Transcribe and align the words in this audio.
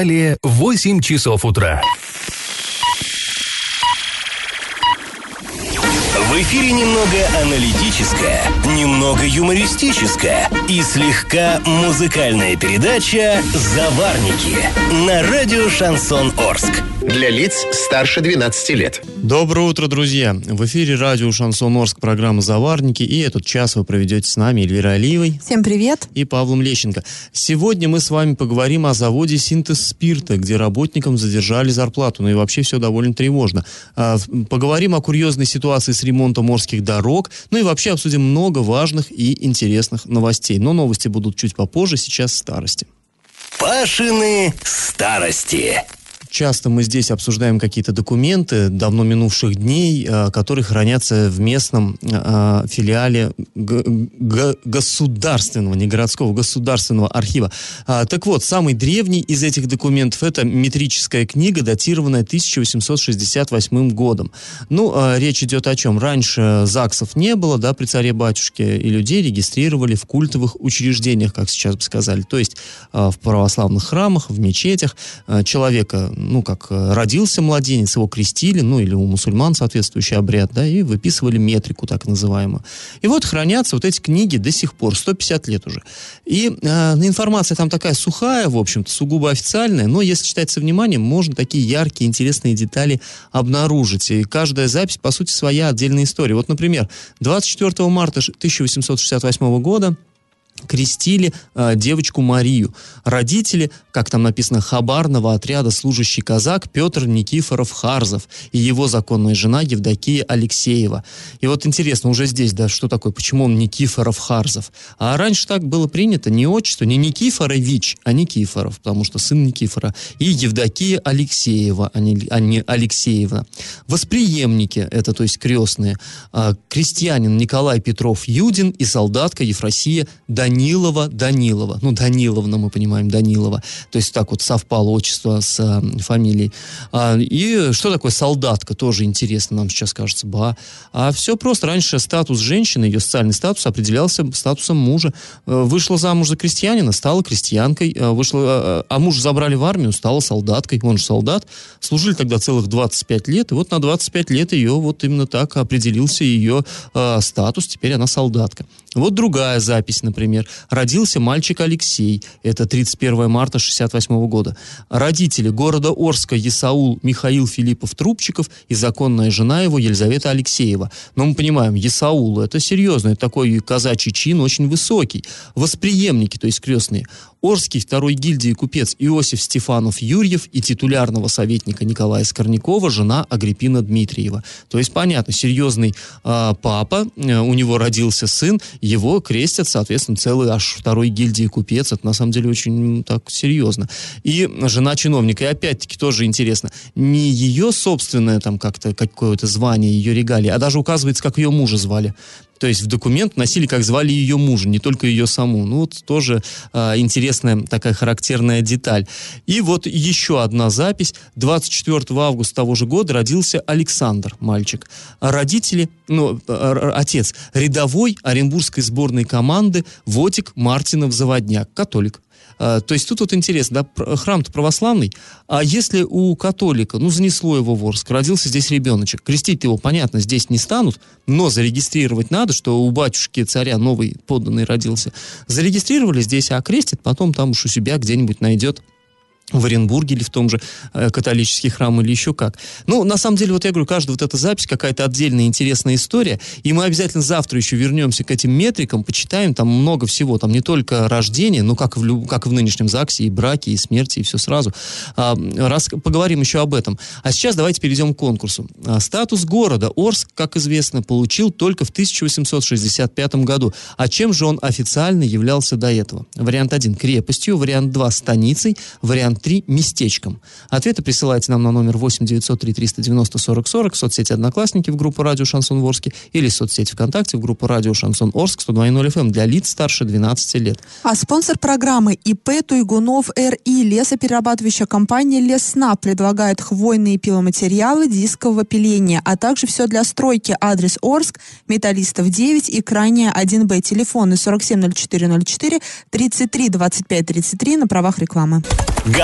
Далее 0.00 0.38
8 0.42 1.00
часов 1.00 1.44
утра. 1.44 1.82
В 6.40 6.42
эфире 6.42 6.72
немного 6.72 7.18
аналитическая, 7.42 8.42
немного 8.74 9.26
юмористическая 9.26 10.48
и 10.70 10.80
слегка 10.80 11.60
музыкальная 11.66 12.56
передача 12.56 13.42
«Заварники» 13.52 14.56
на 15.06 15.22
радио 15.22 15.68
«Шансон 15.68 16.32
Орск». 16.38 16.82
Для 17.02 17.28
лиц 17.28 17.66
старше 17.72 18.22
12 18.22 18.70
лет. 18.70 19.02
Доброе 19.16 19.68
утро, 19.68 19.86
друзья! 19.86 20.34
В 20.34 20.64
эфире 20.64 20.94
радио 20.94 21.30
«Шансон 21.30 21.76
Орск» 21.76 22.00
программа 22.00 22.40
«Заварники», 22.40 23.02
и 23.02 23.18
этот 23.20 23.44
час 23.44 23.76
вы 23.76 23.84
проведете 23.84 24.30
с 24.30 24.36
нами 24.36 24.62
Эльвира 24.62 24.90
Алиевой. 24.90 25.40
Всем 25.44 25.62
привет! 25.62 26.08
И 26.14 26.24
Павлом 26.24 26.62
Лещенко. 26.62 27.04
Сегодня 27.32 27.88
мы 27.88 28.00
с 28.00 28.10
вами 28.10 28.34
поговорим 28.34 28.86
о 28.86 28.94
заводе 28.94 29.36
«Синтез 29.38 29.86
спирта», 29.88 30.36
где 30.38 30.56
работникам 30.56 31.18
задержали 31.18 31.70
зарплату, 31.70 32.22
ну 32.22 32.30
и 32.30 32.34
вообще 32.34 32.62
все 32.62 32.78
довольно 32.78 33.12
тревожно. 33.12 33.64
А, 33.96 34.16
поговорим 34.48 34.94
о 34.94 35.00
курьезной 35.00 35.46
ситуации 35.46 35.92
с 35.92 36.02
ремонтом 36.02 36.29
морских 36.38 36.82
дорог, 36.82 37.30
ну 37.50 37.58
и 37.58 37.62
вообще 37.62 37.92
обсудим 37.92 38.22
много 38.22 38.58
важных 38.58 39.10
и 39.10 39.44
интересных 39.44 40.06
новостей. 40.06 40.58
Но 40.58 40.72
новости 40.72 41.08
будут 41.08 41.36
чуть 41.36 41.54
попозже, 41.54 41.96
сейчас 41.96 42.34
старости. 42.34 42.86
Пашины 43.58 44.54
старости. 44.62 45.84
Часто 46.30 46.70
мы 46.70 46.84
здесь 46.84 47.10
обсуждаем 47.10 47.58
какие-то 47.58 47.90
документы 47.90 48.68
давно 48.68 49.02
минувших 49.02 49.56
дней, 49.56 50.06
э, 50.08 50.30
которые 50.30 50.64
хранятся 50.64 51.28
в 51.28 51.40
местном 51.40 51.98
э, 52.02 52.64
филиале 52.68 53.32
государственного, 54.64 55.74
не 55.74 55.88
городского, 55.88 56.32
государственного 56.32 57.08
архива. 57.08 57.50
А, 57.86 58.06
так 58.06 58.26
вот, 58.26 58.44
самый 58.44 58.74
древний 58.74 59.20
из 59.20 59.42
этих 59.42 59.66
документов 59.66 60.22
это 60.22 60.44
метрическая 60.44 61.26
книга, 61.26 61.62
датированная 61.62 62.22
1868 62.22 63.90
годом. 63.90 64.30
Ну, 64.68 64.92
э, 64.94 65.18
речь 65.18 65.42
идет 65.42 65.66
о 65.66 65.74
чем? 65.74 65.98
Раньше 65.98 66.62
ЗАГСов 66.64 67.16
не 67.16 67.34
было, 67.34 67.58
да, 67.58 67.74
при 67.74 67.86
царе-батюшке, 67.86 68.78
и 68.78 68.88
людей 68.88 69.20
регистрировали 69.22 69.96
в 69.96 70.04
культовых 70.04 70.60
учреждениях, 70.60 71.34
как 71.34 71.50
сейчас 71.50 71.74
бы 71.74 71.82
сказали, 71.82 72.22
то 72.22 72.38
есть 72.38 72.56
в 72.92 73.14
православных 73.20 73.84
храмах, 73.84 74.30
в 74.30 74.38
мечетях. 74.38 74.96
Человека 75.44 76.12
ну, 76.20 76.42
как 76.42 76.66
э, 76.70 76.92
родился 76.92 77.42
младенец, 77.42 77.96
его 77.96 78.06
крестили, 78.06 78.60
ну, 78.60 78.80
или 78.80 78.94
у 78.94 79.04
мусульман 79.06 79.54
соответствующий 79.54 80.16
обряд, 80.16 80.50
да, 80.52 80.66
и 80.66 80.82
выписывали 80.82 81.38
метрику, 81.38 81.86
так 81.86 82.06
называемую. 82.06 82.62
И 83.02 83.06
вот 83.06 83.24
хранятся 83.24 83.76
вот 83.76 83.84
эти 83.84 84.00
книги 84.00 84.36
до 84.36 84.50
сих 84.50 84.74
пор, 84.74 84.96
150 84.96 85.48
лет 85.48 85.66
уже. 85.66 85.82
И 86.24 86.56
э, 86.60 86.94
информация 86.94 87.56
там 87.56 87.70
такая 87.70 87.94
сухая, 87.94 88.48
в 88.48 88.56
общем-то, 88.56 88.90
сугубо 88.90 89.30
официальная, 89.30 89.86
но 89.86 90.02
если 90.02 90.24
читать 90.24 90.50
со 90.50 90.60
вниманием, 90.60 91.02
можно 91.02 91.34
такие 91.34 91.66
яркие, 91.66 92.08
интересные 92.08 92.54
детали 92.54 93.00
обнаружить. 93.32 94.10
И 94.10 94.24
каждая 94.24 94.68
запись, 94.68 94.98
по 94.98 95.10
сути, 95.10 95.32
своя 95.32 95.68
отдельная 95.68 96.04
история. 96.04 96.34
Вот, 96.34 96.48
например, 96.48 96.88
24 97.20 97.88
марта 97.88 98.20
1868 98.20 99.62
года 99.62 99.96
крестили 100.66 101.32
э, 101.54 101.72
девочку 101.76 102.20
Марию. 102.22 102.74
Родители, 103.04 103.70
как 103.92 104.10
там 104.10 104.22
написано, 104.22 104.60
хабарного 104.60 105.34
отряда 105.34 105.70
служащий 105.70 106.22
казак 106.22 106.70
Петр 106.70 107.06
Никифоров 107.06 107.70
Харзов 107.70 108.28
и 108.52 108.58
его 108.58 108.88
законная 108.88 109.34
жена 109.34 109.62
Евдокия 109.62 110.24
Алексеева. 110.24 111.04
И 111.40 111.46
вот 111.46 111.66
интересно, 111.66 112.10
уже 112.10 112.26
здесь, 112.26 112.52
да, 112.52 112.68
что 112.68 112.88
такое, 112.88 113.12
почему 113.12 113.44
он 113.44 113.58
Никифоров 113.58 114.18
Харзов? 114.18 114.72
А 114.98 115.16
раньше 115.16 115.46
так 115.46 115.64
было 115.64 115.86
принято, 115.86 116.30
не 116.30 116.46
отчество, 116.46 116.84
не 116.84 116.96
Никифорович, 116.96 117.96
а 118.04 118.12
Никифоров, 118.12 118.78
потому 118.78 119.04
что 119.04 119.18
сын 119.18 119.44
Никифора. 119.44 119.94
И 120.18 120.24
Евдокия 120.24 121.00
Алексеева, 121.04 121.90
а 121.92 122.00
не, 122.00 122.26
а 122.30 122.40
не 122.40 122.62
Алексеевна. 122.66 123.44
Восприемники, 123.86 124.86
это 124.90 125.12
то 125.12 125.22
есть 125.22 125.38
крестные, 125.38 125.96
э, 126.32 126.54
крестьянин 126.68 127.36
Николай 127.36 127.80
Петров 127.80 128.28
Юдин 128.28 128.70
и 128.70 128.84
солдатка 128.84 129.44
Ефросия 129.44 130.06
Данилова 130.28 130.49
Данилова 130.50 131.08
Данилова. 131.08 131.78
Ну, 131.80 131.92
Даниловна, 131.92 132.58
мы 132.58 132.70
понимаем, 132.70 133.10
Данилова. 133.10 133.62
То 133.90 133.96
есть 133.96 134.12
так 134.12 134.30
вот 134.30 134.42
совпало 134.42 134.90
отчество 134.90 135.40
с 135.40 135.60
э, 135.60 135.98
фамилией. 136.00 136.52
А, 136.92 137.16
и 137.16 137.72
что 137.72 137.92
такое 137.92 138.10
солдатка, 138.10 138.74
тоже 138.74 139.04
интересно 139.04 139.58
нам 139.58 139.70
сейчас 139.70 139.94
кажется. 139.94 140.26
Ба. 140.26 140.56
А 140.92 141.12
все 141.12 141.36
просто. 141.36 141.66
Раньше 141.66 141.98
статус 141.98 142.38
женщины, 142.38 142.86
ее 142.86 143.00
социальный 143.00 143.32
статус 143.32 143.64
определялся 143.66 144.26
статусом 144.32 144.76
мужа. 144.76 145.12
Э, 145.46 145.62
вышла 145.62 145.96
замуж 145.96 146.28
за 146.28 146.36
крестьянина, 146.36 146.92
стала 146.92 147.22
крестьянкой. 147.22 147.94
Э, 147.96 148.10
вышла, 148.10 148.40
э, 148.40 148.82
а 148.88 148.98
мужа 148.98 149.20
забрали 149.20 149.54
в 149.54 149.64
армию, 149.64 149.92
стала 149.92 150.20
солдаткой. 150.20 150.80
Он 150.82 150.98
же 150.98 151.04
солдат. 151.04 151.46
Служили 151.78 152.14
тогда 152.14 152.38
целых 152.38 152.66
25 152.66 153.28
лет. 153.28 153.52
И 153.52 153.54
вот 153.54 153.70
на 153.70 153.80
25 153.80 154.30
лет 154.30 154.52
ее 154.52 154.72
вот 154.72 155.04
именно 155.04 155.26
так 155.26 155.56
определился 155.56 156.24
ее 156.24 156.64
э, 156.94 157.18
статус. 157.20 157.66
Теперь 157.66 157.92
она 157.92 158.06
солдатка. 158.06 158.66
Вот 158.94 159.14
другая 159.14 159.60
запись, 159.60 160.02
например. 160.02 160.29
Родился 160.68 161.20
мальчик 161.20 161.60
Алексей. 161.60 162.22
Это 162.42 162.66
31 162.66 163.30
марта 163.30 163.58
68 163.58 164.26
года. 164.28 164.56
Родители 164.88 165.48
города 165.48 165.90
Орска 165.96 166.36
Есаул 166.36 166.98
Михаил 167.02 167.46
Филиппов 167.46 167.94
Трубчиков 167.94 168.50
и 168.68 168.74
законная 168.74 169.30
жена 169.30 169.62
его 169.62 169.78
Елизавета 169.78 170.30
Алексеева. 170.30 170.90
Но 171.16 171.26
мы 171.26 171.34
понимаем, 171.34 171.74
Есаул 171.74 172.40
это 172.40 172.60
серьезно, 172.60 173.10
это 173.10 173.20
такой 173.20 173.58
казачий 173.60 174.12
чин 174.12 174.40
очень 174.40 174.68
высокий. 174.68 175.24
Восприемники, 175.54 176.38
то 176.38 176.46
есть 176.46 176.60
крестные. 176.60 177.06
Орский 177.42 177.80
второй 177.80 178.14
гильдии 178.14 178.52
купец 178.52 178.94
Иосиф 178.98 179.40
Стефанов 179.40 180.02
Юрьев 180.02 180.46
и 180.52 180.60
титулярного 180.60 181.28
советника 181.28 181.84
Николая 181.84 182.24
Скорнякова 182.24 182.90
жена 182.90 183.26
Агриппина 183.30 183.82
Дмитриева. 183.82 184.44
То 184.68 184.78
есть, 184.78 184.92
понятно, 184.92 185.32
серьезный 185.32 185.94
э, 186.24 186.52
папа, 186.60 187.06
э, 187.16 187.38
у 187.38 187.54
него 187.54 187.78
родился 187.78 188.26
сын, 188.26 188.60
его 188.82 189.20
крестят, 189.20 189.68
соответственно, 189.68 190.16
целый 190.16 190.50
аж 190.50 190.76
второй 190.78 191.08
гильдии 191.08 191.46
купец. 191.46 191.92
Это 191.92 192.04
на 192.04 192.12
самом 192.12 192.32
деле 192.32 192.50
очень 192.50 193.04
так 193.04 193.30
серьезно. 193.30 193.88
И 194.22 194.48
жена 194.62 194.94
чиновника. 194.94 195.44
И 195.44 195.46
опять-таки 195.46 195.96
тоже 195.96 196.26
интересно, 196.26 196.70
не 196.94 197.30
ее 197.30 197.72
собственное 197.72 198.40
там 198.40 198.58
как-то 198.58 198.94
какое-то 198.94 199.46
звание, 199.46 199.90
ее 199.90 200.12
регалии, 200.12 200.48
а 200.48 200.58
даже 200.58 200.78
указывается, 200.78 201.22
как 201.22 201.38
ее 201.38 201.50
мужа 201.50 201.78
звали. 201.78 202.14
То 202.60 202.66
есть 202.66 202.82
в 202.82 202.86
документ 202.86 203.38
носили, 203.38 203.66
как 203.66 203.82
звали 203.82 204.12
ее 204.12 204.36
мужа, 204.36 204.68
не 204.68 204.78
только 204.78 205.06
ее 205.06 205.26
саму. 205.26 205.64
Ну, 205.64 205.78
вот 205.78 205.94
тоже 206.04 206.42
э, 206.74 206.98
интересная 206.98 207.62
такая 207.62 207.94
характерная 207.94 208.60
деталь. 208.60 209.06
И 209.46 209.62
вот 209.62 209.86
еще 209.86 210.42
одна 210.42 210.68
запись. 210.68 211.14
24 211.36 212.04
августа 212.20 212.56
того 212.56 212.74
же 212.74 212.84
года 212.84 213.14
родился 213.14 213.60
Александр, 213.60 214.36
мальчик. 214.40 214.90
А 215.20 215.32
родители, 215.32 215.88
ну, 216.06 216.38
отец, 216.46 217.34
рядовой 217.54 218.18
Оренбургской 218.22 218.82
сборной 218.82 219.24
команды 219.24 219.86
Вотик 220.04 220.52
Мартинов-Заводняк, 220.54 221.72
католик. 221.72 222.20
А, 222.62 222.80
то 222.82 222.92
есть 222.92 223.08
тут 223.08 223.20
вот 223.20 223.32
интересно, 223.32 223.86
да, 223.96 224.16
храм-то 224.16 224.52
православный, 224.52 225.10
а 225.48 225.64
если 225.64 226.02
у 226.02 226.36
католика, 226.36 226.98
ну, 226.98 227.08
занесло 227.08 227.56
его 227.56 227.74
в 227.74 227.82
Орск, 227.86 228.10
родился 228.10 228.50
здесь 228.50 228.70
ребеночек, 228.70 229.22
крестить 229.22 229.64
его, 229.64 229.78
понятно, 229.78 230.20
здесь 230.20 230.50
не 230.50 230.58
станут, 230.58 231.00
но 231.26 231.48
зарегистрировать 231.48 232.30
надо, 232.30 232.52
что 232.52 232.82
у 232.82 232.90
батюшки 232.90 233.44
царя 233.44 233.78
новый 233.78 234.14
подданный 234.26 234.64
родился. 234.64 235.10
Зарегистрировали 235.46 236.20
здесь, 236.20 236.50
а 236.50 236.60
крестит, 236.60 237.00
потом 237.02 237.32
там 237.32 237.52
уж 237.52 237.64
у 237.64 237.68
себя 237.68 237.96
где-нибудь 237.96 238.42
найдет 238.42 238.82
в 239.52 239.64
Оренбурге 239.64 240.16
или 240.16 240.22
в 240.22 240.30
том 240.30 240.48
же 240.48 240.60
э, 240.94 241.10
католический 241.10 241.70
храм 241.70 242.00
или 242.00 242.10
еще 242.10 242.34
как. 242.34 242.58
Ну, 242.86 243.04
на 243.04 243.16
самом 243.16 243.36
деле, 243.36 243.52
вот 243.52 243.64
я 243.64 243.70
говорю, 243.70 243.86
каждая 243.86 244.14
вот 244.14 244.22
эта 244.22 244.36
запись 244.36 244.66
какая-то 244.66 245.04
отдельная 245.04 245.46
интересная 245.46 245.94
история, 245.94 246.40
и 246.62 246.72
мы 246.72 246.84
обязательно 246.84 247.22
завтра 247.22 247.58
еще 247.58 247.76
вернемся 247.76 248.24
к 248.24 248.30
этим 248.30 248.52
метрикам, 248.52 249.04
почитаем, 249.04 249.54
там 249.54 249.68
много 249.68 250.06
всего, 250.06 250.38
там 250.38 250.52
не 250.52 250.60
только 250.60 251.08
рождение, 251.08 251.62
но 251.62 251.76
как 251.76 251.96
в, 251.96 252.26
как 252.26 252.46
в 252.46 252.52
нынешнем 252.52 252.88
ЗАГСе, 252.88 253.24
и 253.24 253.30
браки, 253.30 253.70
и 253.70 253.76
смерти, 253.76 254.20
и 254.20 254.22
все 254.22 254.38
сразу. 254.38 254.72
А, 255.16 255.36
раз, 255.56 255.88
поговорим 256.02 256.40
еще 256.40 256.60
об 256.60 256.74
этом. 256.74 256.98
А 257.22 257.32
сейчас 257.32 257.56
давайте 257.56 257.80
перейдем 257.80 258.14
к 258.14 258.18
конкурсу. 258.18 258.66
А, 258.86 259.00
статус 259.00 259.44
города 259.44 259.90
Орск, 259.96 260.28
как 260.34 260.56
известно, 260.56 261.02
получил 261.02 261.50
только 261.50 261.84
в 261.84 261.90
1865 261.90 263.34
году. 263.36 263.72
А 263.96 264.08
чем 264.08 264.32
же 264.32 264.46
он 264.46 264.58
официально 264.62 265.22
являлся 265.22 265.76
до 265.76 265.92
этого? 265.92 266.26
Вариант 266.34 266.72
1– 266.72 266.94
крепостью, 266.96 267.56
вариант 267.56 267.92
2– 267.92 268.10
станицей, 268.10 268.76
вариант 269.02 269.39
3 269.40 269.64
местечком. 269.66 270.40
Ответы 270.68 271.02
присылайте 271.02 271.52
нам 271.52 271.62
на 271.62 271.72
номер 271.72 271.96
8 271.96 272.26
903 272.26 272.72
390 272.72 273.38
40 273.38 273.68
40 273.68 273.94
в 273.94 273.96
соцсети 273.96 274.32
«Одноклассники» 274.32 274.90
в 274.90 274.96
группу 274.96 275.22
«Радио 275.22 275.44
Шансон 275.44 275.82
Орске» 275.82 276.12
или 276.32 276.48
в 276.48 276.52
соцсети 276.52 276.92
ВКонтакте 276.92 277.36
в 277.36 277.40
группу 277.40 277.66
«Радио 277.66 277.94
Шансон 277.94 278.30
Орск» 278.34 278.60
102.0 278.68 279.06
FM 279.06 279.20
эм 279.20 279.30
для 279.32 279.46
лиц 279.46 279.70
старше 279.70 280.04
12 280.04 280.54
лет. 280.56 280.78
А 281.02 281.14
спонсор 281.14 281.58
программы 281.58 282.14
ИП 282.14 282.50
Туйгунов 282.66 283.30
РИ 283.36 283.84
лесоперерабатывающая 283.84 284.86
компания 284.86 285.40
Лесна 285.40 285.94
предлагает 285.96 286.60
хвойные 286.60 287.18
пиломатериалы 287.18 288.08
дискового 288.08 288.64
пиления, 288.64 289.20
а 289.24 289.36
также 289.36 289.66
все 289.66 289.86
для 289.86 290.04
стройки. 290.04 290.56
Адрес 290.60 290.98
Орск, 291.02 291.40
Металлистов 291.68 292.28
9 292.28 292.68
и 292.68 292.82
крайняя 292.82 293.32
1Б. 293.32 293.80
Телефоны 293.80 294.36
470404 294.36 295.80
33 296.10 296.68
25 296.68 297.26
33 297.26 297.76
на 297.76 297.86
правах 297.86 298.18
рекламы. 298.18 298.62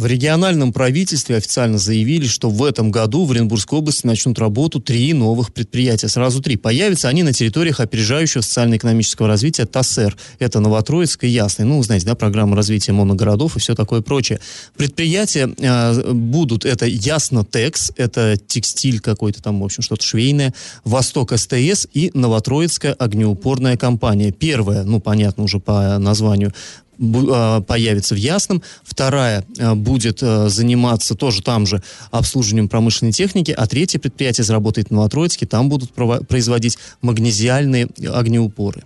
В 0.00 0.06
региональном 0.06 0.72
правительстве 0.72 1.36
официально 1.36 1.76
заявили, 1.76 2.26
что 2.26 2.48
в 2.48 2.64
этом 2.64 2.90
году 2.90 3.26
в 3.26 3.32
Оренбургской 3.32 3.80
области 3.80 4.06
начнут 4.06 4.38
работу 4.38 4.80
три 4.80 5.12
новых 5.12 5.52
предприятия. 5.52 6.08
Сразу 6.08 6.40
три. 6.40 6.56
Появятся 6.56 7.08
они 7.08 7.22
на 7.22 7.34
территориях 7.34 7.80
опережающего 7.80 8.40
социально-экономического 8.40 9.28
развития 9.28 9.66
ТАСЭР. 9.66 10.16
Это 10.38 10.60
Новотроицк 10.60 11.24
и 11.24 11.28
Ясный. 11.28 11.66
Ну, 11.66 11.82
знаете, 11.82 12.06
да, 12.06 12.14
программа 12.14 12.56
развития 12.56 12.92
моногородов 12.92 13.56
и 13.56 13.60
все 13.60 13.74
такое 13.74 14.00
прочее. 14.00 14.40
Предприятия 14.74 15.54
э, 15.58 16.12
будут, 16.14 16.64
это 16.64 16.86
Ясно 16.86 17.44
Текс, 17.44 17.92
это 17.98 18.38
текстиль 18.38 19.00
какой-то 19.00 19.42
там, 19.42 19.60
в 19.60 19.64
общем, 19.64 19.82
что-то 19.82 20.02
швейное, 20.02 20.54
Восток 20.82 21.38
СТС 21.38 21.86
и 21.92 22.10
Новотроицкая 22.14 22.94
огнеупорная 22.94 23.76
компания. 23.76 24.32
Первая, 24.32 24.82
ну, 24.82 24.98
понятно 24.98 25.44
уже 25.44 25.60
по 25.60 25.98
названию, 25.98 26.54
появится 27.00 28.14
в 28.14 28.18
Ясном, 28.18 28.62
вторая 28.84 29.44
а, 29.58 29.74
будет 29.74 30.22
а, 30.22 30.48
заниматься 30.48 31.14
тоже 31.14 31.42
там 31.42 31.66
же 31.66 31.82
обслуживанием 32.10 32.68
промышленной 32.68 33.12
техники, 33.12 33.54
а 33.56 33.66
третье 33.66 33.98
предприятие 33.98 34.44
заработает 34.44 34.88
в 34.88 34.90
Новотроицке, 34.92 35.46
там 35.46 35.68
будут 35.68 35.92
производить 35.92 36.78
магнезиальные 37.00 37.88
огнеупоры. 38.12 38.84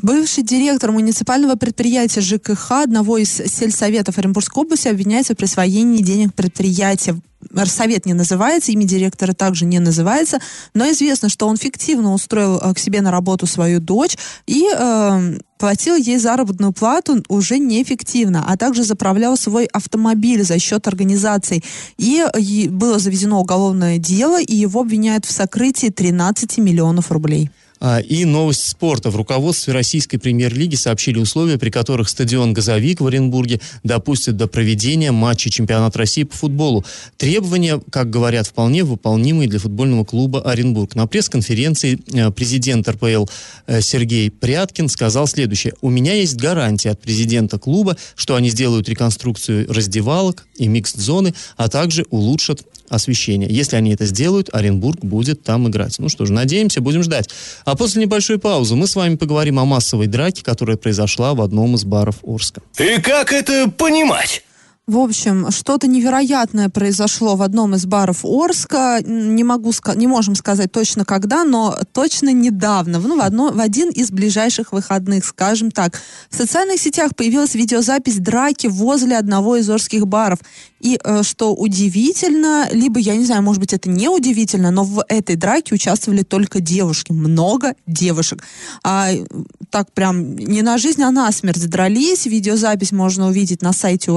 Бывший 0.00 0.42
директор 0.42 0.90
муниципального 0.90 1.54
предприятия 1.54 2.22
ЖКХ 2.22 2.72
одного 2.72 3.18
из 3.18 3.30
сельсоветов 3.30 4.18
Оренбургской 4.18 4.64
области 4.64 4.88
обвиняется 4.88 5.34
в 5.34 5.36
присвоении 5.36 6.02
денег 6.02 6.34
предприятия 6.34 7.20
Совет 7.66 8.06
не 8.06 8.14
называется, 8.14 8.72
имя 8.72 8.84
директора 8.84 9.32
также 9.32 9.64
не 9.64 9.78
называется, 9.80 10.38
но 10.74 10.88
известно, 10.90 11.28
что 11.28 11.48
он 11.48 11.56
фиктивно 11.56 12.14
устроил 12.14 12.58
э, 12.58 12.74
к 12.74 12.78
себе 12.78 13.00
на 13.00 13.10
работу 13.10 13.46
свою 13.46 13.80
дочь 13.80 14.16
и 14.46 14.68
э, 14.72 15.38
платил 15.62 15.94
ей 15.94 16.18
заработную 16.18 16.72
плату 16.72 17.22
уже 17.28 17.60
неэффективно, 17.60 18.44
а 18.48 18.56
также 18.56 18.82
заправлял 18.82 19.36
свой 19.36 19.66
автомобиль 19.66 20.42
за 20.42 20.58
счет 20.58 20.88
организаций. 20.88 21.62
И, 21.98 22.26
было 22.68 22.98
заведено 22.98 23.40
уголовное 23.40 23.98
дело, 23.98 24.40
и 24.40 24.56
его 24.56 24.80
обвиняют 24.80 25.24
в 25.24 25.30
сокрытии 25.30 25.90
13 25.90 26.58
миллионов 26.58 27.12
рублей. 27.12 27.48
А, 27.84 27.98
и 27.98 28.24
новость 28.24 28.68
спорта. 28.68 29.10
В 29.10 29.16
руководстве 29.16 29.72
Российской 29.72 30.16
премьер-лиги 30.16 30.76
сообщили 30.76 31.18
условия, 31.18 31.58
при 31.58 31.68
которых 31.68 32.08
стадион 32.08 32.52
«Газовик» 32.52 33.00
в 33.00 33.08
Оренбурге 33.08 33.60
допустят 33.82 34.36
до 34.36 34.46
проведения 34.46 35.10
матча 35.10 35.50
чемпионата 35.50 35.98
России 35.98 36.22
по 36.22 36.36
футболу. 36.36 36.84
Требования, 37.16 37.80
как 37.90 38.08
говорят, 38.08 38.46
вполне 38.46 38.84
выполнимые 38.84 39.48
для 39.48 39.58
футбольного 39.58 40.04
клуба 40.04 40.42
«Оренбург». 40.42 40.94
На 40.94 41.08
пресс-конференции 41.08 41.98
э, 42.12 42.30
президент 42.30 42.88
РПЛ 42.88 43.26
э, 43.66 43.80
Сергей 43.80 44.30
Пряткин 44.30 44.88
сказал 44.88 45.26
следующее. 45.26 45.74
«У 45.80 45.90
меня 45.90 46.14
есть 46.14 46.36
гарантия 46.36 46.90
от 46.90 47.00
президента 47.00 47.58
клуба, 47.58 47.96
что 48.14 48.36
они 48.36 48.50
сделают 48.50 48.88
реконструкцию 48.88 49.66
раздевалок 49.68 50.46
и 50.56 50.68
микс-зоны, 50.68 51.34
а 51.56 51.68
также 51.68 52.06
улучшат 52.10 52.62
освещение. 52.92 53.48
Если 53.50 53.76
они 53.76 53.92
это 53.92 54.06
сделают, 54.06 54.48
Оренбург 54.52 55.00
будет 55.00 55.42
там 55.42 55.68
играть. 55.68 55.98
Ну 55.98 56.08
что 56.08 56.26
ж, 56.26 56.30
надеемся, 56.30 56.80
будем 56.80 57.02
ждать. 57.02 57.28
А 57.64 57.76
после 57.76 58.02
небольшой 58.02 58.38
паузы 58.38 58.76
мы 58.76 58.86
с 58.86 58.96
вами 58.96 59.16
поговорим 59.16 59.58
о 59.58 59.64
массовой 59.64 60.06
драке, 60.06 60.42
которая 60.44 60.76
произошла 60.76 61.34
в 61.34 61.40
одном 61.40 61.74
из 61.74 61.84
баров 61.84 62.16
Орска. 62.22 62.62
И 62.78 63.00
как 63.00 63.32
это 63.32 63.70
понимать? 63.70 64.42
В 64.88 64.98
общем, 64.98 65.52
что-то 65.52 65.86
невероятное 65.86 66.68
произошло 66.68 67.36
в 67.36 67.42
одном 67.42 67.76
из 67.76 67.86
баров 67.86 68.24
Орска. 68.24 68.98
Не 69.04 69.44
могу 69.44 69.72
не 69.94 70.08
можем 70.08 70.34
сказать 70.34 70.72
точно 70.72 71.04
когда, 71.04 71.44
но 71.44 71.78
точно 71.92 72.32
недавно, 72.32 72.98
ну, 72.98 73.16
в, 73.16 73.20
одно, 73.20 73.52
в 73.52 73.60
один 73.60 73.90
из 73.90 74.10
ближайших 74.10 74.72
выходных, 74.72 75.24
скажем 75.24 75.70
так. 75.70 76.00
В 76.30 76.36
социальных 76.36 76.80
сетях 76.80 77.14
появилась 77.14 77.54
видеозапись 77.54 78.18
драки 78.18 78.66
возле 78.66 79.16
одного 79.16 79.54
из 79.54 79.70
орских 79.70 80.08
баров. 80.08 80.40
И 80.80 80.98
э, 81.02 81.22
что 81.22 81.54
удивительно, 81.54 82.68
либо, 82.72 82.98
я 82.98 83.14
не 83.14 83.24
знаю, 83.24 83.42
может 83.42 83.60
быть, 83.60 83.72
это 83.72 83.88
не 83.88 84.08
удивительно, 84.08 84.72
но 84.72 84.82
в 84.82 85.04
этой 85.08 85.36
драке 85.36 85.76
участвовали 85.76 86.22
только 86.22 86.58
девушки. 86.58 87.12
Много 87.12 87.76
девушек. 87.86 88.42
А, 88.82 89.10
так 89.70 89.92
прям 89.92 90.34
не 90.34 90.62
на 90.62 90.78
жизнь, 90.78 91.02
а 91.04 91.12
на 91.12 91.30
смерть 91.30 91.70
дрались. 91.70 92.26
Видеозапись 92.26 92.90
можно 92.90 93.28
увидеть 93.28 93.62
на 93.62 93.72
сайте 93.72 94.10